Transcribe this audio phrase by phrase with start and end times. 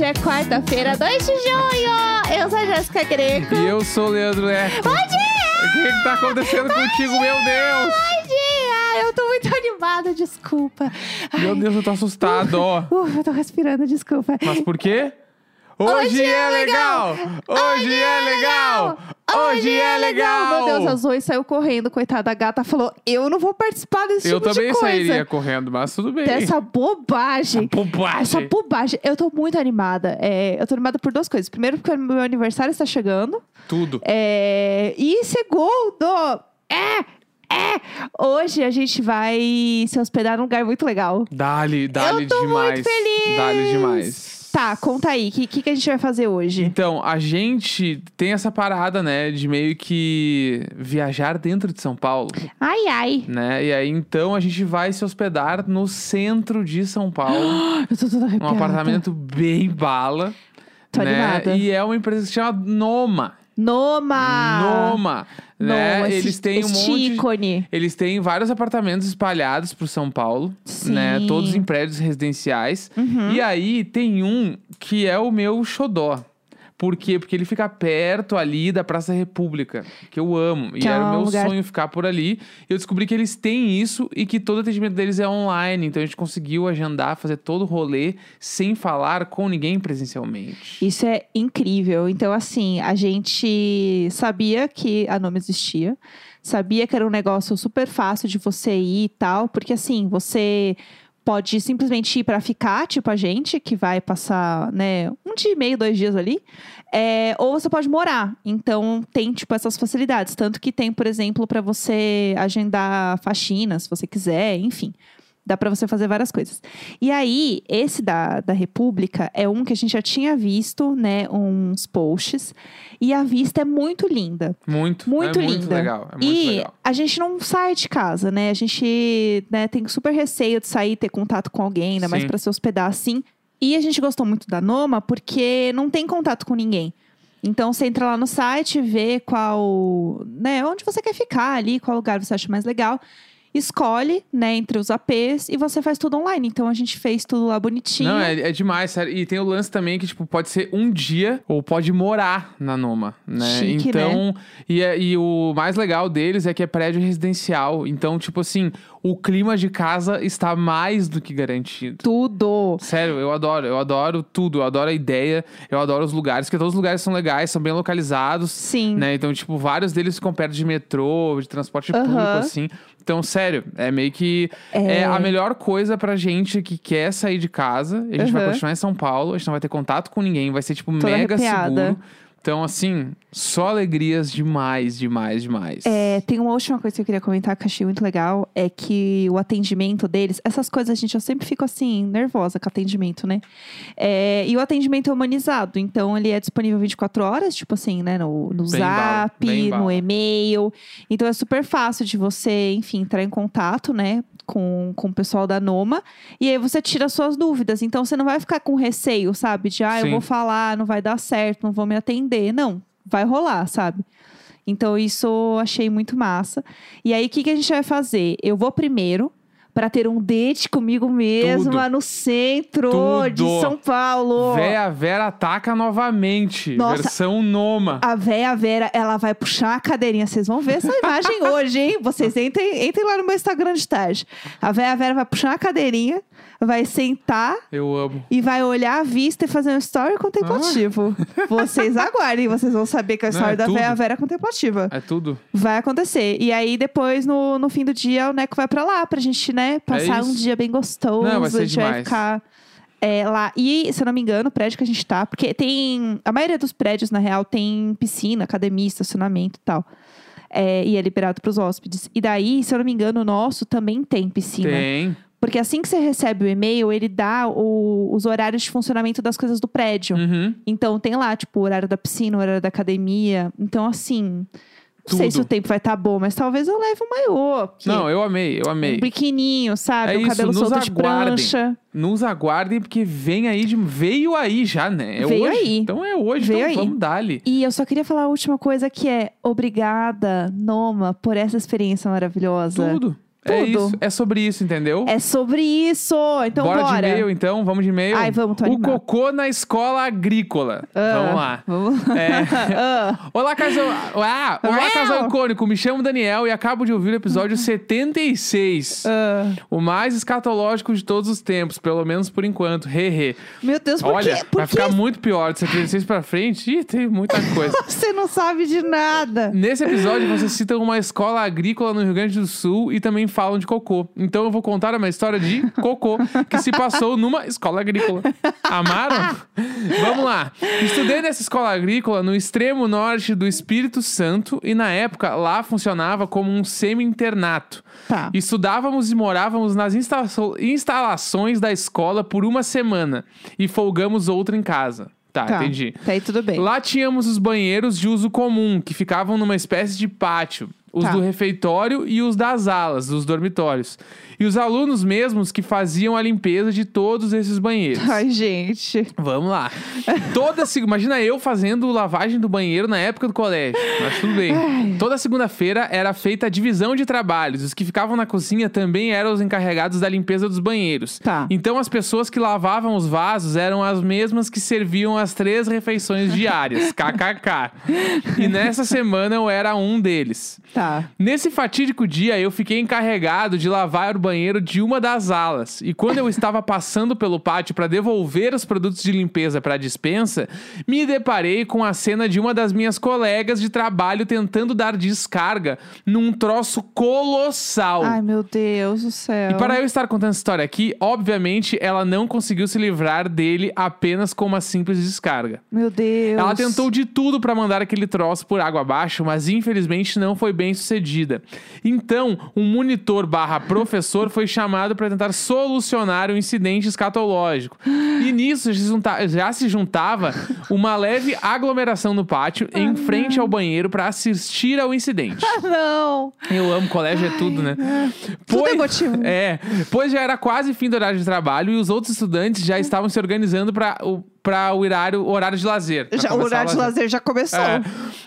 [0.00, 2.34] Hoje é quarta-feira, 2 de junho.
[2.34, 3.54] Eu sou a Jéssica Greco.
[3.54, 4.82] E eu sou o Leandro Neco.
[4.82, 5.68] Bom dia!
[5.68, 7.92] O que, que tá acontecendo contigo, meu Deus?
[7.92, 9.04] Bom dia!
[9.04, 10.90] Eu tô muito animada, desculpa.
[11.38, 12.84] Meu Deus, eu tô assustado, ó.
[12.90, 14.38] Uf, eu tô respirando, desculpa.
[14.42, 15.12] Mas por quê?
[15.82, 17.16] Hoje, é legal!
[17.48, 18.98] Hoje é legal!
[19.34, 20.66] Hoje é legal!
[20.66, 22.30] Meu Deus, a Zoe saiu correndo, coitada.
[22.30, 24.96] A gata falou: Eu não vou participar desse Eu tipo também de coisa.
[25.06, 26.26] sairia correndo, mas tudo bem.
[26.26, 27.66] Dessa bobagem.
[27.72, 28.20] bobagem.
[28.20, 29.00] Essa bobagem.
[29.02, 30.18] Eu tô muito animada.
[30.20, 31.48] É, eu tô animada por duas coisas.
[31.48, 33.42] Primeiro, porque o meu aniversário está chegando.
[33.66, 34.02] Tudo.
[34.04, 36.98] É, e segundo, é,
[37.50, 37.80] é,
[38.20, 39.38] hoje a gente vai
[39.88, 41.24] se hospedar num lugar muito legal.
[41.30, 42.72] Dá-lhe, dá-lhe Eu tô demais.
[42.74, 43.36] muito feliz.
[43.38, 44.39] Dá-lhe demais.
[44.52, 46.64] Tá, conta aí, o que, que, que a gente vai fazer hoje?
[46.64, 52.30] Então, a gente tem essa parada, né, de meio que viajar dentro de São Paulo,
[52.58, 53.24] Ai, ai.
[53.28, 53.64] né?
[53.64, 57.38] E aí, então, a gente vai se hospedar no centro de São Paulo,
[57.90, 58.54] Eu tô toda arrepiada.
[58.54, 60.34] apartamento bem bala.
[60.90, 61.10] Tô né?
[61.10, 61.56] animada.
[61.56, 63.34] E é uma empresa que se chama Noma.
[63.60, 64.60] Noma!
[64.90, 65.26] Noma.
[65.58, 65.98] Né?
[65.98, 66.90] Noma, Eles têm um monte.
[67.12, 67.68] ícone.
[67.70, 70.54] Eles têm vários apartamentos espalhados por São Paulo,
[70.86, 71.18] né?
[71.20, 71.26] Sim.
[71.26, 72.90] Todos em prédios residenciais.
[72.96, 73.32] Uhum.
[73.32, 76.24] E aí tem um que é o meu xodó.
[76.80, 77.18] Por quê?
[77.18, 80.74] Porque ele fica perto ali da Praça República, que eu amo.
[80.74, 82.40] E Que é era o um meu lugar- sonho ficar por ali.
[82.70, 85.86] Eu descobri que eles têm isso e que todo atendimento deles é online.
[85.86, 90.82] Então a gente conseguiu agendar, fazer todo o rolê sem falar com ninguém presencialmente.
[90.82, 92.08] Isso é incrível.
[92.08, 95.98] Então, assim, a gente sabia que a Noma existia,
[96.42, 100.74] sabia que era um negócio super fácil de você ir e tal, porque assim, você
[101.30, 105.54] pode simplesmente ir para ficar, tipo a gente, que vai passar, né, um dia e
[105.54, 106.42] meio, dois dias ali,
[106.92, 108.36] é, ou você pode morar.
[108.44, 110.34] Então, tem, tipo, essas facilidades.
[110.34, 114.92] Tanto que tem, por exemplo, para você agendar faxina, se você quiser, enfim.
[115.50, 116.62] Dá para você fazer várias coisas.
[117.00, 121.28] E aí, esse da, da República é um que a gente já tinha visto, né?
[121.28, 122.54] Uns posts.
[123.00, 124.56] E a vista é muito linda.
[124.64, 125.74] Muito, Muito é muito linda.
[125.74, 126.08] legal.
[126.12, 126.74] É muito e legal.
[126.84, 128.50] a gente não sai de casa, né?
[128.50, 132.28] A gente né, tem super receio de sair, ter contato com alguém, ainda mais Sim.
[132.28, 133.24] para se hospedar assim.
[133.60, 136.94] E a gente gostou muito da Noma porque não tem contato com ninguém.
[137.42, 141.96] Então você entra lá no site, vê qual, né, onde você quer ficar ali, qual
[141.96, 143.00] lugar você acha mais legal.
[143.52, 146.46] Escolhe, né, entre os APs e você faz tudo online.
[146.46, 148.08] Então a gente fez tudo lá bonitinho.
[148.08, 149.12] Não, é, é demais, sério.
[149.12, 152.76] E tem o lance também que, tipo, pode ser um dia ou pode morar na
[152.76, 153.44] Noma, né?
[153.58, 154.34] Chique, então,
[154.68, 157.86] e, é- e o mais legal deles é que é prédio residencial.
[157.88, 158.70] Então, tipo assim,
[159.02, 161.96] o clima de casa está mais do que garantido.
[162.04, 162.76] Tudo.
[162.80, 166.58] Sério, eu adoro, eu adoro tudo, eu adoro a ideia, eu adoro os lugares, porque
[166.58, 168.94] todos os lugares são legais, são bem localizados, Sim.
[168.94, 169.14] né?
[169.14, 172.04] Então, tipo, vários deles ficam perto de metrô, de transporte Aham.
[172.04, 172.68] público, assim.
[173.02, 174.98] Então, sério, é meio que É.
[174.98, 178.06] é, a melhor coisa pra gente que quer sair de casa.
[178.10, 178.52] A gente vai Aham.
[178.52, 180.92] continuar em São Paulo, a gente não vai ter contato com ninguém, vai ser, tipo,
[180.92, 181.86] Toda mega arrepiada.
[181.86, 181.98] seguro.
[182.40, 185.84] Então, assim, só alegrias demais, demais, demais.
[185.84, 188.68] É, tem uma última coisa que eu queria comentar que eu achei muito legal, é
[188.68, 193.42] que o atendimento deles, essas coisas, gente, eu sempre fico assim, nervosa com atendimento, né?
[193.94, 198.16] É, e o atendimento é humanizado, então ele é disponível 24 horas, tipo assim, né?
[198.16, 199.82] No, no Bem zap, bala.
[199.84, 200.72] no e-mail.
[201.10, 204.24] Então é super fácil de você, enfim, entrar em contato, né?
[204.46, 206.02] Com, com o pessoal da Noma.
[206.40, 207.82] E aí você tira as suas dúvidas.
[207.82, 209.68] Então você não vai ficar com receio, sabe?
[209.68, 210.10] De, ah, eu Sim.
[210.10, 212.29] vou falar, não vai dar certo, não vou me atender.
[212.52, 214.04] Não, vai rolar, sabe?
[214.66, 216.64] Então, isso eu achei muito massa.
[217.04, 218.36] E aí, o que, que a gente vai fazer?
[218.42, 219.32] Eu vou primeiro
[219.72, 221.76] para ter um date comigo mesmo Tudo.
[221.76, 222.90] lá no centro
[223.30, 223.60] de Tudo.
[223.60, 224.54] São Paulo.
[224.54, 226.76] Véia Vera ataca novamente.
[226.76, 227.02] Nossa.
[227.02, 228.00] Versão Noma.
[228.02, 230.26] A véia Vera, ela vai puxar a cadeirinha.
[230.26, 231.98] Vocês vão ver essa imagem hoje, hein?
[232.00, 234.26] Vocês entrem, entrem lá no meu Instagram de tarde.
[234.60, 236.20] A véia Vera vai puxar a cadeirinha,
[236.62, 238.22] vai sentar Eu amo.
[238.30, 241.16] e vai olhar a vista e fazer um story contemplativo.
[241.48, 243.74] Vocês aguardem, vocês vão saber que a Não, história é da tudo.
[243.76, 244.88] véia Vera é contemplativa.
[244.90, 245.38] É tudo.
[245.52, 246.36] Vai acontecer.
[246.40, 249.52] E aí, depois, no, no fim do dia, o Neco vai pra lá pra gente,
[249.52, 250.38] né, passar um isso.
[250.38, 251.22] dia bem gostoso.
[251.26, 252.04] Não, vai ser a gente vai demais.
[252.04, 252.42] ficar
[253.00, 253.52] é, lá.
[253.56, 256.20] E, se eu não me engano, o prédio que a gente tá, porque tem.
[256.24, 259.84] A maioria dos prédios, na real, tem piscina, academia, estacionamento e tal.
[260.50, 262.10] É, e é liberado pros hóspedes.
[262.14, 264.68] E daí, se eu não me engano, o nosso também tem piscina.
[264.70, 265.16] Tem.
[265.40, 269.36] Porque assim que você recebe o e-mail, ele dá o- os horários de funcionamento das
[269.38, 270.16] coisas do prédio.
[270.16, 270.54] Uhum.
[270.66, 273.50] Então tem lá, tipo, o horário da piscina, o horário da academia.
[273.58, 274.46] Então, assim.
[275.10, 275.32] Não sei Tudo.
[275.36, 277.68] se o tempo vai estar bom, mas talvez eu leve um maiô.
[277.86, 278.96] Não, eu amei, eu amei.
[278.98, 280.12] Um biquininho, sabe?
[280.12, 281.24] É o isso, cabelo solto de aguardem.
[281.34, 281.76] prancha.
[281.92, 283.74] Nos aguardem, porque vem aí, de...
[283.76, 285.22] veio aí já, né?
[285.22, 285.58] É Veio hoje.
[285.58, 285.78] aí.
[285.78, 286.76] Então é hoje, Veio então aí.
[286.76, 287.42] vamos dar-lhe.
[287.46, 292.10] E eu só queria falar a última coisa que é obrigada, Noma, por essa experiência
[292.10, 292.90] maravilhosa.
[292.92, 293.16] Tudo.
[293.42, 293.70] É Tudo.
[293.86, 295.04] isso, é sobre isso, entendeu?
[295.08, 296.14] É sobre isso.
[296.46, 297.00] Então bora, bora.
[297.00, 297.64] de e-mail, então?
[297.64, 298.14] Vamos de e-mail?
[298.16, 298.92] Ai, vamos, tô O animada.
[298.92, 300.84] cocô na escola agrícola.
[300.94, 301.62] Ah, Vamos lá.
[301.66, 302.18] Vamos lá.
[302.18, 302.30] É.
[302.76, 303.86] Ah, Olá, casal.
[304.14, 305.66] Ah, olá, casal icônico.
[305.66, 309.04] Me chamo Daniel e acabo de ouvir o episódio 76.
[309.06, 309.52] ah.
[309.70, 312.88] O mais escatológico de todos os tempos, pelo menos por enquanto.
[312.88, 313.36] Hehe.
[313.62, 314.44] Meu Deus, por Olha, quê?
[314.50, 316.70] Por vai que ficar muito pior de 76 pra frente.
[316.70, 317.74] Ih, tem muita coisa.
[317.86, 319.50] você não sabe de nada?
[319.54, 323.58] Nesse episódio, vocês citam uma escola agrícola no Rio Grande do Sul e também falam
[323.58, 324.08] de cocô.
[324.16, 326.18] Então eu vou contar uma história de cocô
[326.48, 328.22] que se passou numa escola agrícola.
[328.62, 329.36] Amaram?
[330.00, 330.52] Vamos lá.
[330.82, 336.26] Estudei nessa escola agrícola no extremo norte do Espírito Santo e na época lá funcionava
[336.26, 337.82] como um semi-internato.
[338.08, 338.30] Tá.
[338.34, 340.24] Estudávamos e morávamos nas insta-
[340.58, 343.24] instalações da escola por uma semana
[343.58, 345.10] e folgamos outra em casa.
[345.32, 345.56] Tá, Tá.
[345.62, 345.94] entendi.
[346.04, 346.58] Tá aí tudo bem.
[346.58, 350.68] Lá tínhamos os banheiros de uso comum, que ficavam numa espécie de pátio.
[350.92, 351.12] Os Tá.
[351.12, 353.96] do refeitório e os das alas, dos dormitórios.
[354.40, 358.08] E os alunos mesmos que faziam a limpeza de todos esses banheiros.
[358.08, 359.06] Ai, gente.
[359.16, 359.70] Vamos lá.
[360.32, 363.78] Toda seg- Imagina eu fazendo lavagem do banheiro na época do colégio.
[364.00, 364.52] Mas tudo bem.
[364.56, 364.96] Ai.
[364.98, 367.62] Toda segunda-feira era feita a divisão de trabalhos.
[367.62, 371.18] Os que ficavam na cozinha também eram os encarregados da limpeza dos banheiros.
[371.18, 371.46] Tá.
[371.50, 376.32] Então as pessoas que lavavam os vasos eram as mesmas que serviam as três refeições
[376.32, 376.92] diárias.
[376.96, 377.72] KKK.
[378.38, 380.58] E nessa semana eu era um deles.
[380.72, 380.79] Tá.
[381.18, 385.80] Nesse fatídico dia, eu fiquei encarregado de lavar o banheiro de uma das alas.
[385.80, 389.78] E quando eu estava passando pelo pátio para devolver os produtos de limpeza para a
[389.78, 390.48] dispensa,
[390.86, 395.78] me deparei com a cena de uma das minhas colegas de trabalho tentando dar descarga
[396.06, 398.02] num troço colossal.
[398.02, 399.50] Ai, meu Deus do céu.
[399.50, 403.72] E para eu estar contando essa história aqui, obviamente ela não conseguiu se livrar dele
[403.76, 405.60] apenas com uma simples descarga.
[405.70, 406.38] Meu Deus.
[406.38, 410.52] Ela tentou de tudo pra mandar aquele troço por água abaixo, mas infelizmente não foi
[410.52, 411.42] bem sucedida.
[411.84, 417.76] Então, um monitor barra professor foi chamado para tentar solucionar o incidente escatológico.
[417.86, 418.70] E nisso
[419.28, 420.34] já se juntava
[420.68, 425.44] uma leve aglomeração no pátio em frente ao banheiro para assistir ao incidente.
[425.44, 426.32] Ah, não.
[426.50, 427.76] Eu amo, colégio é tudo, né?
[428.46, 429.20] Tudo é motivo.
[429.24, 429.58] É,
[429.90, 433.08] pois já era quase fim do horário de trabalho e os outros estudantes já estavam
[433.08, 436.08] se organizando para o, pra o horário, horário de lazer.
[436.12, 437.58] Já, o horário de lazer já começou.
[437.60, 437.82] é.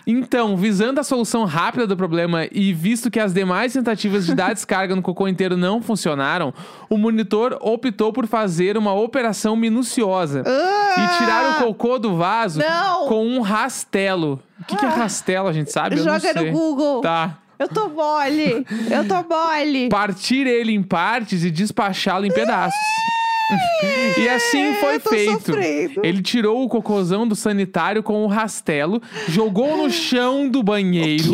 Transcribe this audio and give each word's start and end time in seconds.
Então, 0.06 0.56
visando 0.56 1.00
a 1.00 1.02
solução 1.02 1.44
rápida 1.44 1.86
do 1.86 1.96
problema 1.96 2.46
e 2.52 2.72
visto 2.72 3.10
que 3.10 3.18
as 3.18 3.32
demais 3.32 3.72
tentativas 3.72 4.26
de 4.26 4.34
dar 4.34 4.52
descarga 4.54 4.94
no 4.94 5.02
cocô 5.02 5.26
inteiro 5.26 5.56
não 5.56 5.80
funcionaram, 5.82 6.52
o 6.90 6.96
monitor 6.98 7.56
optou 7.60 8.12
por 8.12 8.26
fazer 8.26 8.76
uma 8.76 8.92
operação 8.92 9.56
minuciosa 9.56 10.44
Ah! 10.46 10.94
e 11.14 11.18
tirar 11.18 11.50
o 11.60 11.64
cocô 11.64 11.98
do 11.98 12.16
vaso 12.16 12.60
Não! 12.60 13.08
com 13.08 13.26
um 13.26 13.40
rastelo. 13.40 14.40
O 14.60 14.64
que, 14.64 14.76
que 14.76 14.84
é 14.84 14.88
rastelo, 14.88 15.48
a 15.48 15.52
gente 15.52 15.72
sabe? 15.72 15.96
Joga 15.96 16.32
no 16.34 16.52
Google. 16.52 17.00
Tá. 17.00 17.38
Eu 17.58 17.68
tô 17.68 17.88
mole. 17.88 18.66
Eu 18.90 19.06
tô 19.06 19.14
mole. 19.28 19.88
Partir 19.88 20.46
ele 20.46 20.72
em 20.72 20.82
partes 20.82 21.44
e 21.44 21.50
despachá-lo 21.50 22.26
em 22.26 22.30
pedaços. 22.32 22.76
E 24.16 24.28
assim 24.28 24.74
foi 24.74 24.94
eu 24.96 25.00
tô 25.00 25.10
feito. 25.10 25.32
sofrendo. 25.32 26.00
Ele 26.04 26.22
tirou 26.22 26.64
o 26.64 26.68
cocôzão 26.68 27.26
do 27.26 27.34
sanitário 27.34 28.02
com 28.02 28.24
o 28.24 28.26
rastelo, 28.28 29.02
jogou 29.28 29.76
no 29.76 29.90
chão 29.90 30.48
do 30.48 30.62
banheiro, 30.62 31.24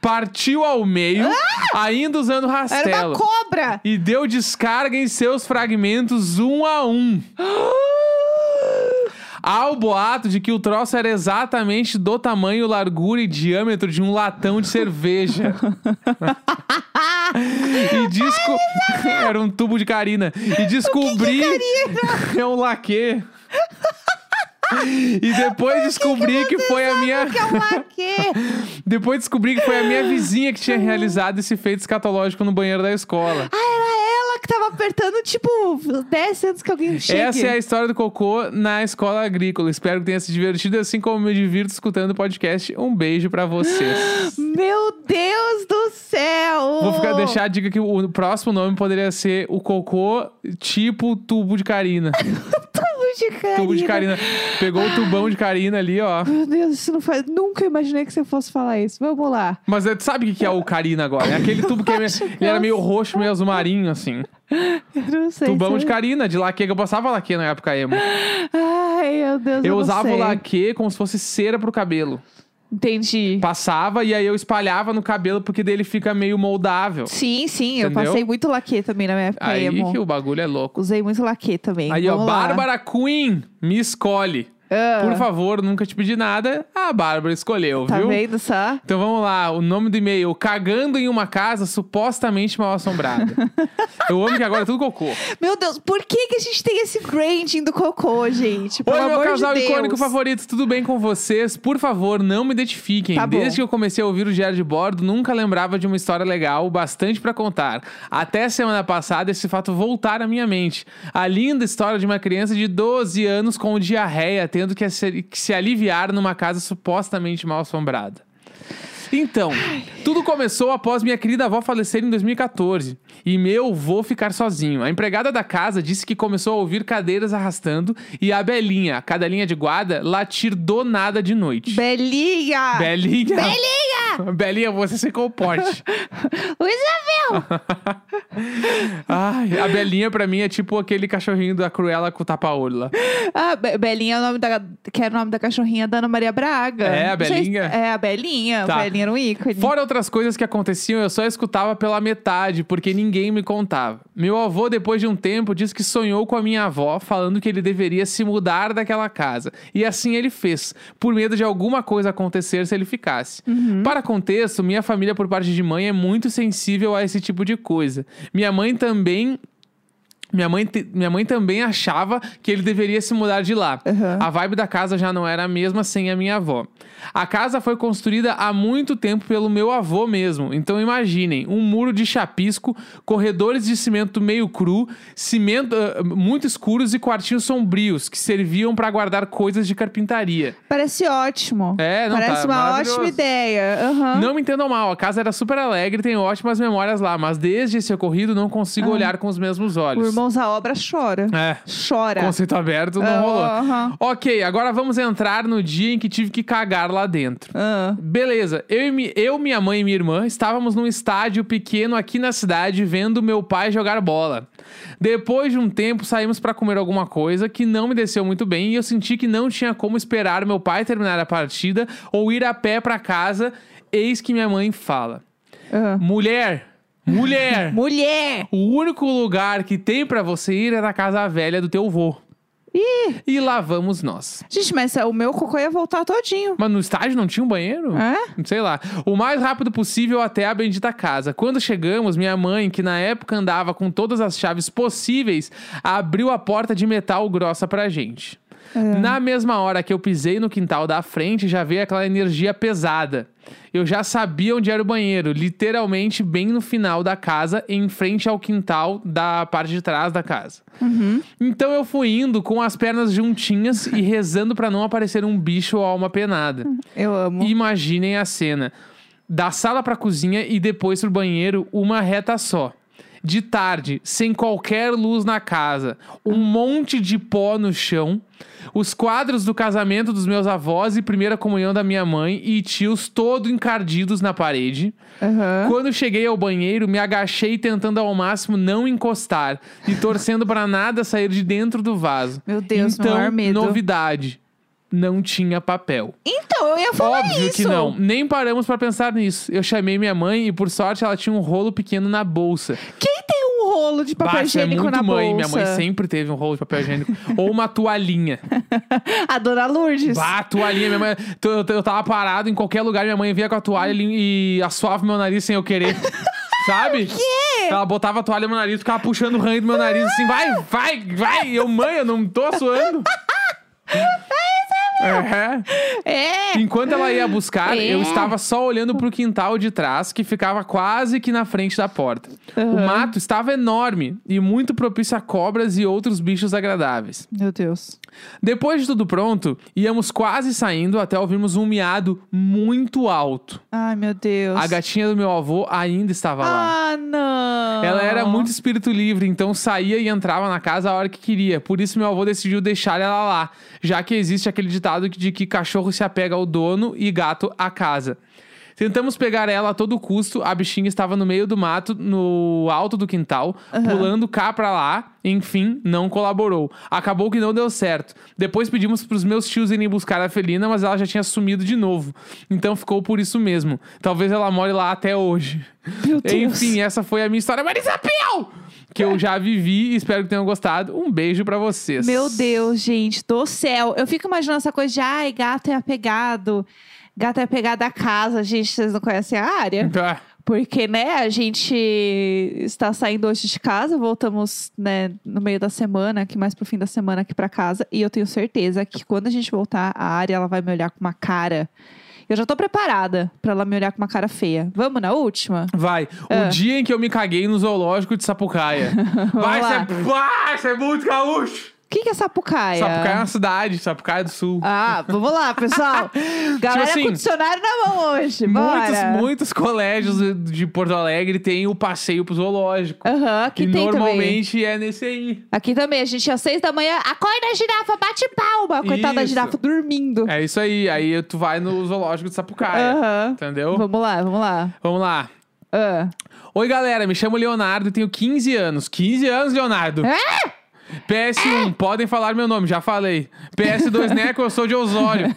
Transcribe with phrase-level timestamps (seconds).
[0.00, 1.28] partiu ao meio,
[1.74, 3.08] ainda usando o Era rastelo.
[3.10, 3.80] uma cobra.
[3.84, 7.20] E deu descarga em seus fragmentos um a um.
[9.42, 14.00] Há o boato de que o troço era exatamente do tamanho, largura e diâmetro de
[14.00, 15.54] um latão de cerveja.
[17.34, 18.56] e disco.
[19.04, 20.32] era um tubo de carina.
[20.36, 21.42] E descobri.
[22.36, 23.22] é um laque.
[25.22, 27.26] E depois descobri que, foi a minha.
[27.26, 28.16] Que é um laque.
[28.86, 32.82] Depois descobri que foi a minha vizinha que tinha realizado esse feito escatológico no banheiro
[32.82, 33.48] da escola.
[33.52, 34.03] Ah, era que
[34.54, 35.48] tava apertando, tipo,
[36.10, 37.20] 10 antes que alguém chegue.
[37.20, 39.70] Essa é a história do cocô na escola agrícola.
[39.70, 42.74] Espero que tenha se divertido assim como me divirto escutando o podcast.
[42.78, 44.36] Um beijo pra vocês.
[44.38, 46.80] Meu Deus do céu!
[46.82, 51.56] Vou ficar, deixar a dica que o próximo nome poderia ser o cocô tipo tubo
[51.56, 52.12] de carina.
[53.14, 53.56] Tubo de carina.
[53.56, 54.18] tubo de carina.
[54.60, 56.24] Pegou o tubão de carina ali, ó.
[56.24, 57.24] Meu Deus, isso não faz.
[57.26, 58.98] Nunca imaginei que você fosse falar isso.
[59.00, 59.58] Vamos lá.
[59.66, 61.26] Mas tu sabe o que é o carina agora?
[61.28, 63.90] É aquele tubo que é meio- que ele era eu meio roxo, meio azul marinho,
[63.90, 64.22] assim.
[64.50, 65.48] Eu não sei.
[65.48, 67.94] Tubão se- de carina, de laque, que eu passava laque na época emo.
[68.52, 69.64] Ai, meu Deus.
[69.64, 72.20] Eu não usava o laque como se fosse cera pro cabelo.
[72.74, 73.38] Entendi.
[73.40, 77.06] Passava e aí eu espalhava no cabelo porque dele fica meio moldável.
[77.06, 77.80] Sim, sim.
[77.80, 78.04] Eu Entendeu?
[78.10, 79.92] passei muito laque também na minha época Aí emo.
[79.92, 80.80] que o bagulho é louco.
[80.80, 81.92] Usei muito laque também.
[81.92, 82.46] Aí, ó, Vamos lá.
[82.48, 84.48] Bárbara Queen, me escolhe.
[84.74, 86.66] Ah, Por favor, nunca te pedi nada.
[86.74, 88.08] A Bárbara escolheu, Tá viu?
[88.08, 88.78] vendo só?
[88.84, 93.32] Então vamos lá, o nome do e-mail: Cagando em uma casa supostamente mal assombrada.
[94.08, 95.06] Eu amo que agora é tudo cocô.
[95.40, 98.82] Meu Deus, por que, que a gente tem esse branding do cocô, gente?
[98.84, 101.56] Pelo Oi, meu casal de icônico favorito, tudo bem com vocês?
[101.56, 103.16] Por favor, não me identifiquem.
[103.16, 103.26] Tá.
[103.26, 106.24] Desde que eu comecei a ouvir o Diário de Bordo, nunca lembrava de uma história
[106.24, 107.82] legal, bastante pra contar.
[108.10, 110.84] Até semana passada, esse fato voltar à minha mente.
[111.12, 115.38] A linda história de uma criança de 12 anos com diarreia, tendo que se, que
[115.38, 118.22] se aliviar numa casa supostamente mal assombrada.
[119.12, 119.52] Então,
[120.04, 124.82] tudo começou após minha querida avó falecer em 2014 e meu avô ficar sozinho.
[124.82, 129.02] A empregada da casa disse que começou a ouvir cadeiras arrastando e a Belinha, a
[129.02, 131.74] cadelinha de guarda, latir do nada de noite.
[131.74, 132.74] Belinha!
[132.78, 133.36] Belinha!
[133.36, 134.32] Belinha!
[134.34, 135.84] Belinha, você se comporte.
[136.60, 137.44] Isabel!
[139.08, 142.90] Ai, a Belinha pra mim é tipo aquele cachorrinho da Cruella com o tapa-olho lá.
[143.34, 144.62] Ah, Be- Belinha é o nome da,
[144.92, 146.84] que era o nome da cachorrinha da Ana Maria Braga.
[146.84, 147.62] É, a Belinha.
[147.64, 148.66] É, a Belinha.
[148.66, 148.76] Tá.
[148.76, 149.54] A Belinha era um ícone.
[149.54, 154.00] Fora outras coisas que aconteciam, eu só escutava pela metade, porque ninguém me contava.
[154.14, 157.48] Meu avô, depois de um tempo, disse que sonhou com a minha avó, falando que
[157.48, 159.52] ele deveria se mudar daquela casa.
[159.74, 163.42] E assim ele fez, por medo de alguma coisa acontecer se ele ficasse.
[163.82, 167.56] Para contexto, minha família, por parte de mãe, é muito sensível a esse tipo de
[167.56, 168.06] coisa.
[168.32, 169.38] Minha mãe também.
[170.34, 173.78] Minha mãe, te- minha mãe também achava que ele deveria se mudar de lá.
[173.86, 174.18] Aham.
[174.20, 176.66] A vibe da casa já não era a mesma sem a minha avó.
[177.12, 180.52] A casa foi construída há muito tempo pelo meu avô mesmo.
[180.52, 186.94] Então imaginem, um muro de chapisco, corredores de cimento meio cru, cimento ah, muito escuros
[186.94, 190.56] e quartinhos sombrios que serviam para guardar coisas de carpintaria.
[190.68, 191.76] Parece ótimo.
[191.78, 193.78] É, não Parece tá uma ótima ideia.
[193.90, 194.20] Aham.
[194.20, 197.78] Não me entendam mal, a casa era super alegre, tem ótimas memórias lá, mas desde
[197.78, 200.14] esse ocorrido não consigo olhar com os mesmos O olhos.
[200.24, 201.26] Irmãos à Obra chora.
[201.32, 201.56] É.
[201.88, 202.22] Chora.
[202.22, 203.42] Conceito aberto não Ah, rolou.
[203.44, 203.96] aham.
[204.00, 207.50] Ok, agora vamos entrar no dia em que tive que cagar lá dentro.
[207.54, 207.94] Ah.
[208.00, 212.32] Beleza, eu, e eu, minha mãe e minha irmã estávamos num estádio pequeno aqui na
[212.32, 214.48] cidade vendo meu pai jogar bola.
[214.98, 218.70] Depois de um tempo, saímos para comer alguma coisa que não me desceu muito bem
[218.70, 222.42] e eu senti que não tinha como esperar meu pai terminar a partida ou ir
[222.44, 223.52] a pé para casa.
[223.92, 225.22] Eis que minha mãe fala:
[225.72, 225.98] Ah.
[226.00, 226.66] Mulher,
[227.06, 228.46] mulher, Mulher!
[228.50, 232.16] o único lugar que tem para você ir é na casa velha do teu vô.
[232.76, 233.22] Ih!
[233.24, 234.42] E lá vamos nós.
[234.50, 236.56] Gente, mas o meu cocô ia voltar todinho.
[236.58, 237.96] Mas no estádio não tinha um banheiro?
[237.96, 238.18] É?
[238.44, 238.80] Sei lá.
[239.06, 241.32] O mais rápido possível até a bendita casa.
[241.32, 245.52] Quando chegamos, minha mãe, que na época andava com todas as chaves possíveis,
[245.84, 248.40] abriu a porta de metal grossa pra gente.
[248.74, 253.28] Na mesma hora que eu pisei no quintal da frente, já veio aquela energia pesada.
[253.72, 258.28] Eu já sabia onde era o banheiro, literalmente bem no final da casa, em frente
[258.28, 260.62] ao quintal da parte de trás da casa.
[261.40, 265.76] Então eu fui indo com as pernas juntinhas e rezando pra não aparecer um bicho
[265.78, 266.64] ou alma penada.
[266.96, 267.44] Eu amo.
[267.44, 268.72] Imaginem a cena.
[269.28, 272.72] Da sala pra cozinha e depois pro banheiro, uma reta só.
[273.24, 278.20] De tarde, sem qualquer luz na casa, um monte de pó no chão,
[278.74, 283.08] os quadros do casamento dos meus avós e primeira comunhão da minha mãe e tios
[283.08, 284.92] todo encardidos na parede.
[285.22, 285.66] Aham.
[285.70, 291.02] Quando cheguei ao banheiro, me agachei tentando ao máximo não encostar e torcendo pra nada
[291.02, 292.42] sair de dentro do vaso.
[292.46, 293.58] Meu Deus, então, maior medo.
[293.62, 294.38] novidade,
[294.94, 296.14] não tinha papel.
[296.24, 297.56] Então, eu ia falar Óbvio isso.
[297.56, 297.94] que não.
[297.98, 299.50] Nem paramos pra pensar nisso.
[299.52, 302.78] Eu chamei minha mãe e, por sorte, ela tinha um rolo pequeno na bolsa.
[302.98, 305.30] Quem tem um rolo de papel isso é higiênico muito na mãe.
[305.34, 305.48] bolsa?
[305.48, 307.12] Minha mãe sempre teve um rolo de papel higiênico.
[307.36, 308.38] Ou uma toalhinha.
[309.28, 310.16] A dona Lourdes.
[310.16, 310.86] Bah, toalhinha.
[310.88, 311.16] Minha mãe...
[311.42, 314.58] Eu, eu- eu tava parado em qualquer lugar, minha mãe vinha com a toalha e,
[314.58, 315.96] e assoava meu nariz sem eu querer.
[316.66, 317.06] Sabe?
[317.06, 317.22] quê?
[317.68, 320.26] Ela botava a toalha no meu nariz, ficava puxando o ranho do meu nariz assim,
[320.26, 321.50] vai, vai, vai.
[321.50, 323.02] Eu, mãe, eu não tô suando.
[325.02, 325.62] É.
[326.04, 326.58] É.
[326.58, 327.82] Enquanto ela ia buscar, É.
[327.82, 331.88] eu estava só olhando pro quintal de trás, que ficava quase que na frente da
[331.88, 332.30] porta.
[332.56, 332.86] O Aham.
[332.86, 337.26] mato estava enorme e muito propício a cobras e outros bichos agradáveis.
[337.30, 337.98] Meu Deus.
[338.42, 343.60] Depois de tudo pronto, íamos quase saindo até ouvirmos um miado muito alto.
[343.70, 344.58] Ai, meu Deus.
[344.58, 346.92] A gatinha do meu avô ainda estava lá.
[346.92, 347.84] Ah, não.
[347.84, 351.60] Ela era muito espírito livre, então saía e entrava na casa a hora que queria.
[351.60, 353.50] Por isso meu avô decidiu deixar ela lá,
[353.82, 357.70] já que existe aquele ditado de que cachorro se apega ao dono e gato à
[357.70, 358.18] casa.
[358.76, 362.96] Tentamos pegar ela a todo custo, a bichinha estava no meio do mato, no alto
[362.96, 366.70] do quintal, pulando cá pra lá, enfim, não colaborou.
[366.90, 368.14] Acabou que não deu certo.
[368.36, 371.76] Depois pedimos pros meus tios irem buscar a felina, mas ela já tinha sumido de
[371.76, 372.14] novo.
[372.50, 373.80] Então ficou por isso mesmo.
[374.02, 375.64] Talvez ela more lá até hoje.
[376.04, 376.62] Meu Deus.
[376.62, 377.62] Enfim, essa foi a minha história.
[377.62, 378.52] Marisa Piau!
[378.94, 380.96] Que eu já vivi e espero que tenham gostado.
[380.96, 382.06] Um beijo pra vocês.
[382.06, 383.94] Meu Deus, gente, do céu.
[383.96, 386.64] Eu fico imaginando essa coisa de, ai, gato é apegado.
[387.16, 388.42] Gato é apegado à casa.
[388.42, 389.88] Gente, vocês não conhecem a área?
[389.88, 390.20] Tá.
[390.44, 396.20] Porque, né, a gente está saindo hoje de casa, voltamos, né, no meio da semana,
[396.20, 399.26] aqui mais pro fim da semana aqui pra casa, e eu tenho certeza que quando
[399.26, 401.66] a gente voltar, a área ela vai me olhar com uma cara.
[402.28, 404.70] Eu já tô preparada pra ela me olhar com uma cara feia.
[404.74, 405.66] Vamos na última?
[405.74, 406.08] Vai.
[406.28, 406.46] Ah.
[406.46, 408.92] O dia em que eu me caguei no zoológico de Sapucaia.
[409.32, 409.86] vai, lá.
[409.86, 411.73] ser, vai ser muito gaúcho!
[411.94, 412.80] Que, que é Sapucaia?
[412.80, 414.60] Sapucaia é uma cidade, Sapucaia do Sul.
[414.62, 416.10] Ah, vamos lá, pessoal.
[416.58, 418.46] Galera assim, com dicionário na mão hoje.
[418.46, 419.10] Muitos, Bora.
[419.12, 423.06] muitos colégios de Porto Alegre têm o passeio pro zoológico.
[423.08, 424.00] Aham, aqui e tem também.
[424.00, 425.44] normalmente é nesse aí.
[425.52, 428.82] Aqui também, a gente às seis da manhã, acorda girafa, bate palma.
[428.82, 430.28] Coitada da girafa dormindo.
[430.28, 430.88] É isso aí.
[430.88, 432.92] Aí tu vai no zoológico de Sapucaia.
[432.92, 433.30] Aham.
[433.32, 433.78] Entendeu?
[433.78, 434.70] Vamos lá, vamos lá.
[434.82, 435.30] Vamos lá.
[435.72, 436.08] Ah.
[436.54, 437.06] Oi, galera.
[437.06, 438.88] Me chamo Leonardo e tenho 15 anos.
[438.88, 440.04] 15 anos, Leonardo.
[440.06, 440.53] É?
[441.08, 443.28] PS1, podem falar meu nome, já falei.
[443.56, 445.34] PS2, Neco, eu sou de Osório.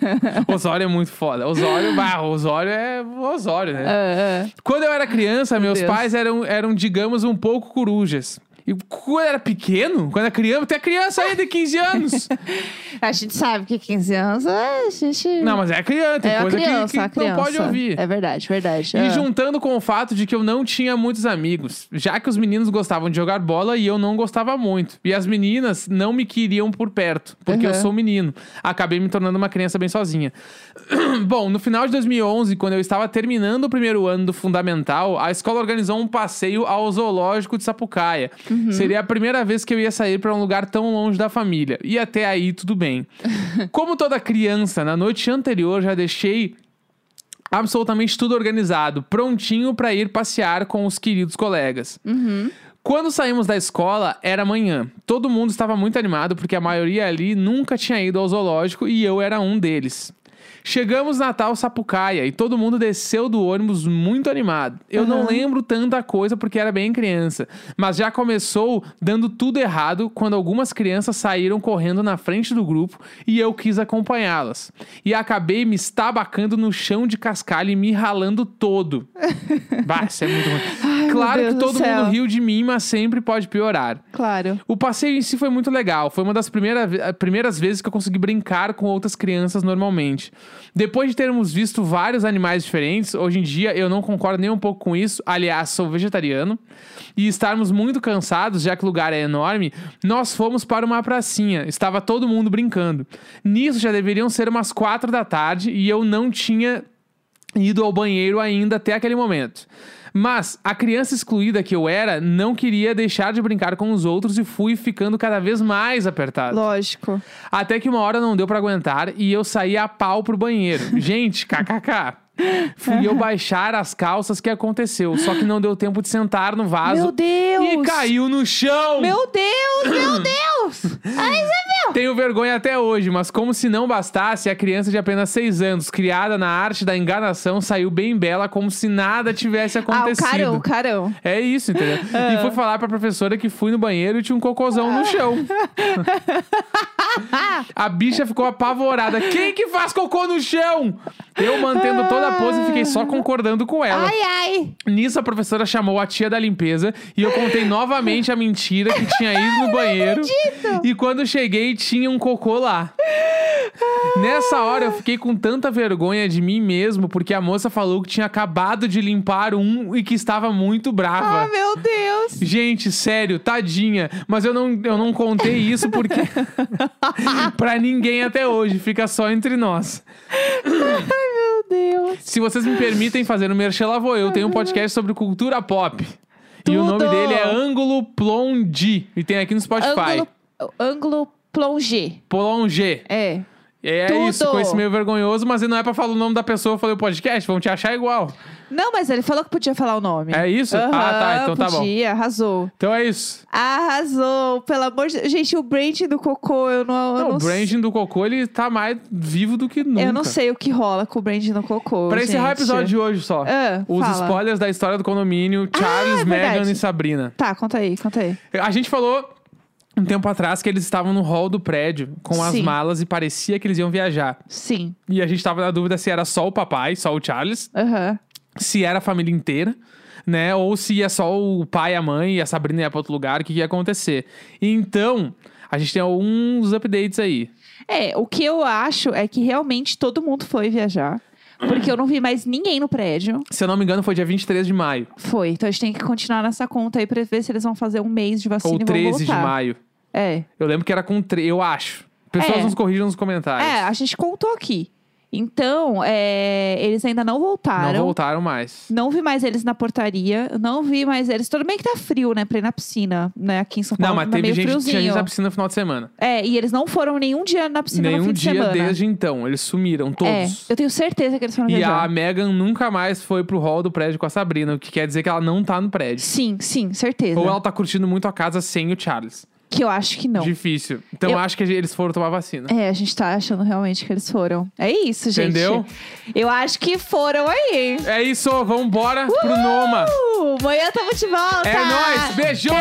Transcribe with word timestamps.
Osório 0.48 0.84
é 0.84 0.88
muito 0.88 1.12
foda. 1.12 1.48
Osório, 1.48 1.96
bah, 1.96 2.22
Osório 2.22 2.72
é 2.72 3.02
Osório, 3.02 3.74
né? 3.74 3.84
Ah, 3.86 4.46
ah. 4.46 4.50
Quando 4.64 4.84
eu 4.84 4.92
era 4.92 5.08
criança, 5.08 5.60
meus 5.60 5.80
Deus. 5.80 5.92
pais 5.92 6.14
eram, 6.14 6.44
eram, 6.44 6.74
digamos, 6.74 7.24
um 7.24 7.36
pouco 7.36 7.74
corujas. 7.74 8.40
E 8.68 8.74
quando 8.90 9.20
eu 9.22 9.30
era 9.30 9.40
pequeno, 9.40 10.12
quando 10.12 10.26
era 10.26 10.32
criança, 10.32 10.64
até 10.64 10.78
criança 10.80 11.22
aí 11.22 11.36
de 11.38 11.46
15 11.48 11.78
anos. 11.78 12.28
A 13.02 13.12
gente 13.14 13.34
sabe 13.36 13.66
que 13.66 13.78
15 13.80 14.14
anos 14.16 14.46
a 14.48 14.90
gente. 14.90 15.28
Não, 15.42 15.56
mas 15.58 15.70
é 15.72 15.82
criança, 15.84 16.20
tem 16.20 16.32
é 16.32 16.42
coisa 16.42 16.58
que- 16.58 16.64
criança, 16.64 16.92
que, 16.94 17.00
a 17.00 17.10
criança. 17.10 17.36
não 17.36 17.44
pode 17.44 17.62
ouvir. 17.62 18.00
É 18.00 18.08
verdade, 18.08 18.48
verdade. 18.48 18.98
E 18.98 19.00
Ah. 19.00 19.10
juntando 19.10 19.60
com 19.60 19.76
o 19.76 19.80
fato 19.80 20.16
de 20.16 20.26
que 20.26 20.34
eu 20.34 20.44
não 20.44 20.66
tinha 20.66 20.98
muitos 20.98 21.26
amigos, 21.26 21.88
já 21.92 22.20
que 22.20 22.28
os 22.28 22.36
meninos 22.38 22.70
gostavam 22.70 23.10
de 23.10 23.16
jogar 23.16 23.38
bola 23.40 23.78
e 23.78 23.86
eu 23.86 23.98
não 24.00 24.18
gostava 24.18 24.58
muito. 24.58 24.98
E 25.06 25.14
as 25.14 25.26
meninas 25.28 25.88
não 25.88 26.12
me 26.12 26.26
queriam 26.26 26.72
por 26.72 26.90
perto, 26.90 27.38
porque 27.46 27.66
eu 27.68 27.72
Uhum. 27.72 27.82
sou 27.82 27.94
menino. 27.94 28.34
Acabei 28.64 29.00
me 29.00 29.08
tornando 29.10 29.38
uma 29.38 29.48
criança 29.50 29.78
bem 29.78 29.88
sozinha. 29.90 30.34
Bom, 31.26 31.50
no 31.50 31.60
final 31.60 31.86
de 31.86 31.92
2011, 31.92 32.56
quando 32.56 32.74
eu 32.74 32.80
estava 32.80 33.08
terminando 33.08 33.66
o 33.66 33.70
primeiro 33.70 34.08
ano 34.08 34.26
do 34.26 34.34
fundamental, 34.34 35.20
a 35.20 35.30
escola 35.32 35.60
organizou 35.60 36.00
um 36.00 36.08
passeio 36.08 36.66
ao 36.66 36.92
zoológico 36.92 37.58
de 37.58 37.64
Sapucaia. 37.64 38.32
Uhum. 38.50 38.57
Seria 38.72 39.00
a 39.00 39.04
primeira 39.04 39.44
vez 39.44 39.64
que 39.64 39.74
eu 39.74 39.80
ia 39.80 39.92
sair 39.92 40.20
para 40.20 40.34
um 40.34 40.40
lugar 40.40 40.70
tão 40.70 40.92
longe 40.92 41.18
da 41.18 41.30
família. 41.30 41.80
E 41.84 41.98
até 41.98 42.26
aí 42.26 42.54
tudo 42.54 42.76
bem. 42.76 43.06
Como 43.72 43.96
toda 43.96 44.20
criança, 44.20 44.84
na 44.84 44.96
noite 44.98 45.30
anterior 45.30 45.82
já 45.82 45.96
deixei 45.96 46.56
absolutamente 47.52 48.18
tudo 48.18 48.36
organizado, 48.36 49.04
prontinho 49.04 49.74
para 49.74 49.94
ir 49.94 50.10
passear 50.10 50.66
com 50.66 50.86
os 50.86 51.00
queridos 51.00 51.36
colegas. 51.36 52.00
Quando 52.84 53.12
saímos 53.12 53.46
da 53.46 53.58
escola, 53.58 54.18
era 54.22 54.46
manhã. 54.46 54.90
Todo 55.06 55.30
mundo 55.30 55.50
estava 55.50 55.76
muito 55.76 56.00
animado 56.00 56.36
porque 56.36 56.56
a 56.56 56.62
maioria 56.62 57.06
ali 57.06 57.36
nunca 57.36 57.78
tinha 57.78 58.02
ido 58.02 58.18
ao 58.18 58.28
zoológico 58.28 58.88
e 58.88 59.04
eu 59.04 59.22
era 59.22 59.40
um 59.42 59.60
deles. 59.60 60.14
Chegamos 60.64 61.18
na 61.18 61.34
tal 61.34 61.56
Sapucaia 61.56 62.26
e 62.26 62.32
todo 62.32 62.58
mundo 62.58 62.78
desceu 62.78 63.30
do 63.30 63.44
ônibus 63.44 63.86
muito 63.86 64.30
animado. 64.30 64.80
Eu 64.90 65.06
não 65.06 65.22
Aham. 65.22 65.30
lembro 65.30 65.62
tanta 65.62 66.04
coisa 66.04 66.36
porque 66.36 66.60
era 66.60 66.72
bem 66.72 66.92
criança, 66.92 67.48
mas 67.78 67.98
já 67.98 68.12
começou 68.12 68.84
dando 69.02 69.30
tudo 69.30 69.60
errado 69.60 70.10
quando 70.10 70.36
algumas 70.36 70.74
crianças 70.74 71.16
saíram 71.16 71.60
correndo 71.60 72.04
na 72.04 72.18
frente 72.18 72.54
do 72.54 72.66
grupo 72.66 73.00
e 73.26 73.40
eu 73.40 73.54
quis 73.54 73.80
acompanhá-las. 73.80 74.72
E 75.06 75.14
acabei 75.14 75.66
me 75.66 75.76
estabacando 75.76 76.58
no 76.58 76.72
chão 76.72 77.08
de 77.08 77.18
cascalho 77.18 77.70
e 77.70 77.76
me 77.76 77.92
ralando 77.92 78.46
todo. 78.46 79.08
bah, 79.86 80.06
isso 80.10 80.24
é 80.24 80.28
muito 80.28 80.50
ruim. 80.50 80.87
Ai, 81.08 81.14
claro 81.14 81.42
que 81.42 81.54
todo 81.60 81.74
mundo 81.80 82.12
riu 82.12 82.28
de 82.28 82.40
mim, 82.42 82.64
mas 82.64 82.84
sempre 82.84 83.20
pode 83.22 83.48
piorar. 83.48 84.00
Claro. 84.12 84.60
O 84.68 84.76
passeio 84.78 85.18
em 85.18 85.22
si 85.22 85.38
foi 85.38 85.50
muito 85.50 85.70
legal. 85.72 86.10
Foi 86.10 86.24
uma 86.24 86.34
das 86.34 86.50
primeira, 86.50 86.86
ve- 86.88 87.14
primeiras 87.14 87.60
vezes 87.60 87.82
que 87.82 87.88
eu 87.88 87.92
consegui 87.92 88.18
brincar 88.20 88.74
com 88.74 88.86
outras 88.86 89.16
crianças 89.16 89.64
normalmente. 89.64 90.32
Depois 90.76 91.10
de 91.10 91.16
termos 91.16 91.52
visto 91.54 91.84
vários 91.84 92.24
animais 92.26 92.64
diferentes, 92.64 93.14
hoje 93.16 93.40
em 93.40 93.44
dia 93.44 93.76
eu 93.76 93.90
não 93.90 94.02
concordo 94.02 94.40
nem 94.42 94.50
um 94.50 94.58
pouco 94.58 94.80
com 94.80 94.96
isso. 94.96 95.22
Aliás, 95.26 95.70
sou 95.70 95.90
vegetariano. 95.90 96.58
E 97.16 97.28
estarmos 97.28 97.72
muito 97.72 98.00
cansados, 98.00 98.62
já 98.62 98.76
que 98.76 98.84
o 98.84 98.86
lugar 98.86 99.12
é 99.12 99.22
enorme, 99.22 99.74
nós 100.04 100.36
fomos 100.36 100.64
para 100.64 100.86
uma 100.86 101.02
pracinha. 101.02 101.66
Estava 101.68 102.00
todo 102.00 102.28
mundo 102.28 102.50
brincando. 102.50 103.08
Nisso 103.44 103.80
já 103.80 103.92
deveriam 103.92 104.30
ser 104.30 104.48
umas 104.48 104.72
quatro 104.72 105.12
da 105.12 105.26
tarde 105.26 105.72
e 105.72 105.90
eu 105.90 106.04
não 106.04 106.30
tinha 106.30 106.84
ido 107.56 107.84
ao 107.84 107.92
banheiro 107.92 108.40
ainda 108.40 108.76
até 108.76 108.94
aquele 108.94 109.16
momento. 109.16 109.66
Mas 110.18 110.58
a 110.64 110.74
criança 110.74 111.14
excluída 111.14 111.62
que 111.62 111.76
eu 111.76 111.88
era 111.88 112.20
não 112.20 112.56
queria 112.56 112.96
deixar 112.96 113.32
de 113.32 113.40
brincar 113.40 113.76
com 113.76 113.92
os 113.92 114.04
outros 114.04 114.40
e 114.40 114.44
fui 114.44 114.76
ficando 114.76 115.16
cada 115.16 115.40
vez 115.40 115.62
mais 115.62 116.08
apertado. 116.08 116.56
Lógico. 116.56 117.22
Até 117.52 117.80
que 117.80 117.88
uma 117.88 118.00
hora 118.00 118.20
não 118.20 118.36
deu 118.36 118.48
pra 118.48 118.58
aguentar 118.58 119.14
e 119.16 119.32
eu 119.32 119.44
saí 119.44 119.78
a 119.78 119.88
pau 119.88 120.24
pro 120.24 120.36
banheiro. 120.36 121.00
Gente, 121.00 121.46
kkk. 121.48 122.27
Fui 122.78 123.06
eu 123.08 123.16
baixar 123.16 123.74
as 123.76 123.94
calças 123.94 124.40
que 124.40 124.50
aconteceu, 124.50 125.18
só 125.18 125.34
que 125.34 125.44
não 125.44 125.60
deu 125.60 125.76
tempo 125.76 126.02
de 126.02 126.10
sentar 126.10 126.56
no 126.56 126.66
vaso 126.68 127.02
Meu 127.04 127.12
Deus! 127.12 127.66
e 127.74 127.78
caiu 127.84 128.30
no 128.30 128.46
chão. 128.46 129.02
Meu 129.02 129.28
Deus, 129.32 129.98
meu 130.00 130.20
Deus! 130.24 130.98
Ai, 131.18 131.42
meu! 131.42 131.94
Tenho 131.94 132.14
vergonha 132.16 132.56
até 132.56 132.78
hoje, 132.78 133.10
mas 133.10 133.32
como 133.32 133.54
se 133.54 133.70
não 133.70 133.88
bastasse, 133.88 134.50
a 134.50 134.56
criança 134.56 134.92
de 134.92 134.98
apenas 134.98 135.30
6 135.30 135.62
anos, 135.62 135.90
criada 135.90 136.38
na 136.38 136.48
arte 136.50 136.84
da 136.84 136.96
enganação, 136.98 137.62
saiu 137.62 137.90
bem 137.90 138.16
bela, 138.18 138.50
como 138.50 138.70
se 138.70 138.88
nada 138.90 139.34
tivesse 139.34 139.78
Ah, 139.78 139.82
o 139.82 139.84
acontecido. 139.84 140.26
carão, 140.26 140.56
o 140.58 140.62
carão. 140.62 141.16
É 141.24 141.40
isso, 141.40 141.72
entendeu? 141.72 141.98
E 141.98 142.42
fui 142.42 142.52
falar 142.52 142.78
pra 142.78 142.88
professora 142.90 143.38
que 143.38 143.50
fui 143.50 143.72
no 143.72 143.78
banheiro 143.78 144.20
e 144.20 144.24
tinha 144.24 144.36
um 144.36 144.40
cocôzão 144.40 144.92
no 144.92 145.06
chão. 145.06 145.38
a 147.76 147.90
bicha 147.90 148.26
ficou 148.26 148.46
apavorada. 148.46 149.20
Quem 149.22 149.54
que 149.54 149.68
faz 149.68 149.94
cocô 149.94 150.28
no 150.28 150.40
chão? 150.42 150.98
Eu 151.36 151.58
mantendo 151.60 152.04
toda 152.10 152.27
a 152.28 152.32
pose 152.34 152.64
fiquei 152.66 152.86
só 152.86 153.06
concordando 153.06 153.66
com 153.66 153.84
ela. 153.84 154.08
Ai, 154.08 154.22
ai! 154.22 154.70
Nisso, 154.86 155.20
a 155.20 155.24
professora 155.24 155.66
chamou 155.66 156.00
a 156.00 156.08
tia 156.08 156.30
da 156.30 156.40
limpeza 156.40 156.94
e 157.16 157.24
eu 157.24 157.32
contei 157.32 157.64
novamente 157.66 158.32
a 158.32 158.36
mentira 158.36 158.94
que 158.94 159.06
tinha 159.18 159.34
ido 159.34 159.66
no 159.68 159.72
banheiro. 159.72 160.22
E 160.84 160.94
quando 160.94 161.26
cheguei, 161.26 161.76
tinha 161.76 162.10
um 162.10 162.20
cocô 162.20 162.60
lá. 162.60 162.94
Nessa 164.18 164.62
hora, 164.62 164.86
eu 164.86 164.92
fiquei 164.92 165.18
com 165.18 165.36
tanta 165.36 165.70
vergonha 165.70 166.28
de 166.28 166.42
mim 166.42 166.60
mesmo, 166.60 167.08
porque 167.08 167.34
a 167.34 167.42
moça 167.42 167.70
falou 167.70 168.02
que 168.02 168.10
tinha 168.10 168.26
acabado 168.26 168.88
de 168.88 169.02
limpar 169.02 169.54
um 169.54 169.96
e 169.96 170.04
que 170.04 170.16
estava 170.16 170.52
muito 170.52 170.92
brava. 170.92 171.44
Ah, 171.44 171.48
meu 171.48 171.76
Deus! 171.76 172.40
Gente, 172.42 172.92
sério, 172.92 173.38
tadinha. 173.38 174.10
Mas 174.28 174.46
eu 174.46 174.54
não, 174.54 174.80
eu 174.84 174.98
não 174.98 175.14
contei 175.14 175.58
isso 175.58 175.90
porque. 175.90 176.16
pra 177.58 177.78
ninguém 177.78 178.24
até 178.24 178.48
hoje, 178.48 178.80
fica 178.80 179.08
só 179.08 179.30
entre 179.30 179.56
nós. 179.56 180.04
Meu 181.70 182.08
Deus! 182.08 182.20
Se 182.22 182.40
vocês 182.40 182.66
me 182.66 182.78
permitem 182.78 183.24
fazer 183.24 183.52
um 183.52 183.56
merchan, 183.56 183.88
lá 183.88 184.00
vou 184.00 184.16
eu. 184.18 184.32
Tenho 184.32 184.48
um 184.48 184.52
podcast 184.52 184.94
sobre 184.94 185.14
cultura 185.14 185.62
pop. 185.62 186.06
E 186.68 186.72
o 186.78 186.84
nome 186.84 187.00
Tudo! 187.00 187.10
dele 187.10 187.34
é 187.34 187.48
Ângulo 187.48 188.04
Plonge. 188.04 189.08
E 189.16 189.24
tem 189.24 189.38
aqui 189.40 189.54
no 189.54 189.62
Spotify. 189.62 190.20
Ângulo, 190.20 190.28
ângulo 190.80 191.28
plongé. 192.28 193.04
É. 193.10 193.42
É 193.84 194.08
Tudo! 194.08 194.28
isso, 194.30 194.46
com 194.50 194.60
esse 194.60 194.76
meio 194.76 194.90
vergonhoso, 194.90 195.46
mas 195.46 195.62
não 195.62 195.78
é 195.78 195.84
pra 195.84 195.94
falar 195.94 196.12
o 196.14 196.16
nome 196.16 196.34
da 196.34 196.44
pessoa, 196.44 196.74
eu 196.76 196.80
falei 196.80 196.96
o 196.96 196.98
podcast, 196.98 197.48
vão 197.48 197.60
te 197.60 197.70
achar 197.70 197.94
igual. 197.94 198.28
Não, 198.70 198.92
mas 198.92 199.10
ele 199.10 199.22
falou 199.22 199.44
que 199.46 199.50
podia 199.50 199.74
falar 199.74 199.96
o 199.96 200.02
nome. 200.02 200.34
É 200.34 200.48
isso? 200.50 200.76
Ah, 200.76 200.90
tá, 200.90 201.40
então 201.44 201.56
tá 201.56 201.70
bom. 201.70 201.78
Podia, 201.78 202.12
arrasou. 202.12 202.70
Então 202.76 202.94
é 202.94 203.06
isso. 203.06 203.46
Arrasou, 203.50 204.62
pelo 204.64 204.84
amor 204.84 205.08
de 205.08 205.20
Deus. 205.20 205.32
Gente, 205.32 205.56
o 205.56 205.64
branding 205.64 206.08
do 206.08 206.20
cocô, 206.20 206.70
eu 206.70 206.84
não. 206.84 207.16
eu 207.16 207.22
Não, 207.24 207.30
não 207.30 207.36
o 207.38 207.40
branding 207.40 207.80
do 207.80 207.92
cocô, 207.92 208.26
ele 208.26 208.46
tá 208.46 208.70
mais 208.70 208.98
vivo 209.10 209.56
do 209.56 209.70
que 209.70 209.84
nunca. 209.84 210.02
Eu 210.02 210.12
não 210.12 210.24
sei 210.24 210.52
o 210.52 210.56
que 210.56 210.70
rola 210.70 211.06
com 211.06 211.20
o 211.20 211.22
branding 211.22 211.54
do 211.54 211.64
cocô. 211.64 212.10
Pra 212.10 212.24
encerrar 212.24 212.46
o 212.46 212.50
gente. 212.50 212.58
episódio 212.60 212.88
de 212.88 212.98
hoje 212.98 213.22
só. 213.22 213.46
Ah, 213.48 213.86
os 213.88 214.06
fala. 214.06 214.24
spoilers 214.26 214.60
da 214.60 214.68
história 214.68 214.98
do 214.98 215.04
condomínio, 215.04 215.70
Charles, 215.74 216.22
é 216.22 216.26
Meghan 216.26 216.50
verdade. 216.50 216.72
e 216.72 216.76
Sabrina. 216.76 217.34
Tá, 217.38 217.56
conta 217.56 217.78
aí, 217.78 217.96
conta 217.98 218.20
aí. 218.20 218.38
A 218.54 218.72
gente 218.72 218.90
falou 218.90 219.30
um 220.00 220.06
tempo 220.06 220.28
atrás 220.28 220.62
que 220.62 220.70
eles 220.70 220.84
estavam 220.84 221.14
no 221.14 221.22
hall 221.22 221.50
do 221.50 221.60
prédio 221.60 222.16
com 222.24 222.42
as 222.44 222.52
Sim. 222.54 222.64
malas 222.64 223.02
e 223.02 223.06
parecia 223.06 223.60
que 223.60 223.68
eles 223.68 223.78
iam 223.78 223.90
viajar. 223.90 224.38
Sim. 224.48 224.96
E 225.10 225.22
a 225.22 225.28
gente 225.28 225.44
tava 225.44 225.62
na 225.62 225.72
dúvida 225.72 225.98
se 225.98 226.10
era 226.10 226.24
só 226.26 226.48
o 226.48 226.52
papai, 226.52 226.96
só 226.96 227.14
o 227.16 227.20
Charles, 227.24 227.70
Aham. 227.76 228.18
se 228.58 228.84
era 228.84 229.00
a 229.00 229.02
família 229.02 229.34
inteira, 229.34 229.76
né? 230.26 230.54
Ou 230.56 230.76
se 230.78 231.02
é 231.02 231.10
só 231.10 231.40
o 231.40 231.66
pai, 231.66 231.96
a 231.96 232.02
mãe 232.02 232.36
e 232.36 232.42
a 232.42 232.46
Sabrina 232.46 232.82
ia 232.82 232.90
pra 232.90 233.00
outro 233.00 233.14
lugar, 233.14 233.42
o 233.42 233.44
que, 233.44 233.54
que 233.54 233.60
ia 233.60 233.66
acontecer. 233.66 234.26
Então, 234.62 235.34
a 235.72 235.78
gente 235.78 235.94
tem 235.94 236.02
alguns 236.02 236.74
updates 236.74 237.20
aí. 237.20 237.50
É, 237.88 238.16
o 238.18 238.26
que 238.26 238.44
eu 238.44 238.64
acho 238.64 239.10
é 239.14 239.28
que 239.28 239.42
realmente 239.44 239.98
todo 239.98 240.22
mundo 240.22 240.46
foi 240.46 240.70
viajar. 240.70 241.22
Porque 241.60 241.90
eu 241.90 241.98
não 241.98 242.06
vi 242.06 242.20
mais 242.22 242.46
ninguém 242.46 242.80
no 242.80 242.88
prédio. 242.88 243.42
Se 243.50 243.64
eu 243.64 243.68
não 243.68 243.76
me 243.76 243.84
engano, 243.84 244.04
foi 244.04 244.14
dia 244.14 244.24
23 244.26 244.68
de 244.68 244.74
maio. 244.74 245.08
Foi. 245.18 245.50
Então 245.50 245.68
a 245.68 245.72
gente 245.72 245.82
tem 245.82 245.92
que 245.94 246.00
continuar 246.04 246.44
nessa 246.44 246.68
conta 246.68 247.00
aí 247.00 247.08
pra 247.08 247.24
ver 247.24 247.42
se 247.42 247.52
eles 247.52 247.64
vão 247.64 247.74
fazer 247.74 248.00
um 248.00 248.08
mês 248.08 248.44
de 248.44 248.48
vacina 248.48 248.74
Ou 248.76 248.80
e 248.80 248.86
vão 248.86 248.86
13 248.86 249.18
de 249.20 249.26
voltar. 249.26 249.42
maio. 249.42 249.76
É. 250.18 250.44
Eu 250.60 250.68
lembro 250.68 250.86
que 250.86 250.92
era 250.92 251.04
com 251.04 251.22
três, 251.22 251.48
eu 251.48 251.62
acho. 251.62 252.06
Pessoas 252.32 252.60
É. 252.60 252.64
nos 252.64 252.74
corrigem 252.74 253.04
nos 253.06 253.16
comentários. 253.16 253.68
É, 253.68 253.82
a 253.84 253.94
gente 253.94 254.16
contou 254.18 254.52
aqui. 254.54 254.92
Então, 255.32 256.02
é, 256.06 256.78
eles 256.80 257.04
ainda 257.04 257.22
não 257.22 257.38
voltaram. 257.38 257.92
Não 257.98 258.06
voltaram. 258.06 258.40
mais. 258.42 258.86
Não 258.90 259.12
vi 259.12 259.22
mais 259.22 259.44
eles 259.44 259.62
na 259.62 259.76
portaria. 259.76 260.50
Não 260.60 260.82
vi 260.82 261.06
mais 261.06 261.28
eles. 261.28 261.50
Tudo 261.50 261.66
bem 261.66 261.78
que 261.78 261.84
tá 261.84 261.98
frio, 261.98 262.34
né? 262.34 262.46
Pra 262.46 262.60
ir 262.60 262.62
na 262.62 262.72
piscina, 262.72 263.32
né? 263.36 263.60
Aqui 263.60 263.82
em 263.82 263.84
São 263.84 263.98
Paulo. 263.98 264.10
Não, 264.10 264.16
mas 264.16 264.30
tá 264.30 264.38
teve 264.38 264.42
meio 264.44 264.56
gente 264.56 264.86
que 264.86 264.92
tinha 264.98 265.14
na 265.14 265.24
piscina 265.26 265.48
no 265.48 265.52
final 265.52 265.68
de 265.68 265.74
semana. 265.74 266.10
É, 266.18 266.46
e 266.46 266.58
eles 266.58 266.72
não 266.72 266.88
foram 266.88 267.18
nenhum 267.20 267.44
dia 267.44 267.68
na 267.68 267.84
piscina 267.84 268.10
no 268.10 268.12
Nenhum 268.16 268.28
fim 268.28 268.34
de 268.34 268.40
dia 268.42 268.64
desde 268.70 269.06
então. 269.06 269.46
Eles 269.46 269.60
sumiram, 269.60 270.08
é, 270.08 270.12
todos. 270.14 270.70
É, 270.70 270.72
eu 270.72 270.76
tenho 270.78 270.90
certeza 270.90 271.38
que 271.38 271.44
eles 271.44 271.56
foram 271.56 271.70
E 271.70 271.76
viajar. 271.76 272.04
a 272.06 272.08
Megan 272.08 272.54
nunca 272.54 272.90
mais 272.90 273.22
foi 273.22 273.44
pro 273.44 273.60
hall 273.60 273.84
do 273.84 273.92
prédio 273.92 274.18
com 274.18 274.26
a 274.26 274.30
Sabrina, 274.30 274.76
o 274.76 274.80
que 274.80 274.90
quer 274.92 275.06
dizer 275.06 275.24
que 275.24 275.30
ela 275.30 275.42
não 275.42 275.62
tá 275.62 275.80
no 275.82 275.90
prédio. 275.90 276.24
Sim, 276.24 276.56
sim, 276.62 276.94
certeza. 276.94 277.38
Ou 277.38 277.48
ela 277.48 277.60
tá 277.60 277.72
curtindo 277.72 278.08
muito 278.08 278.30
a 278.30 278.32
casa 278.32 278.62
sem 278.62 278.94
o 278.94 278.96
Charles. 279.00 279.46
Que 279.70 279.84
eu 279.84 279.90
acho 279.90 280.18
que 280.18 280.28
não. 280.28 280.44
Difícil. 280.44 281.04
Então 281.14 281.30
eu... 281.30 281.38
acho 281.38 281.58
que 281.58 281.64
eles 281.64 281.94
foram 281.94 282.14
tomar 282.14 282.30
vacina. 282.30 282.68
É, 282.72 282.88
a 282.90 282.94
gente 282.94 283.14
tá 283.16 283.34
achando 283.36 283.64
realmente 283.64 284.06
que 284.06 284.14
eles 284.14 284.30
foram. 284.30 284.68
É 284.78 284.90
isso, 284.90 285.30
gente. 285.30 285.50
Entendeu? 285.50 285.86
Eu 286.34 286.50
acho 286.50 286.80
que 286.80 286.98
foram 286.98 287.48
aí. 287.48 287.98
É 288.06 288.24
isso, 288.24 288.50
vambora 288.64 289.26
Uhul! 289.26 289.38
pro 289.40 289.58
Noma. 289.58 290.06
Amanhã 290.60 290.90
tamo 290.92 291.14
de 291.14 291.28
volta. 291.28 291.68
É 291.68 291.86
nóis, 291.86 292.36
beijão! 292.36 292.76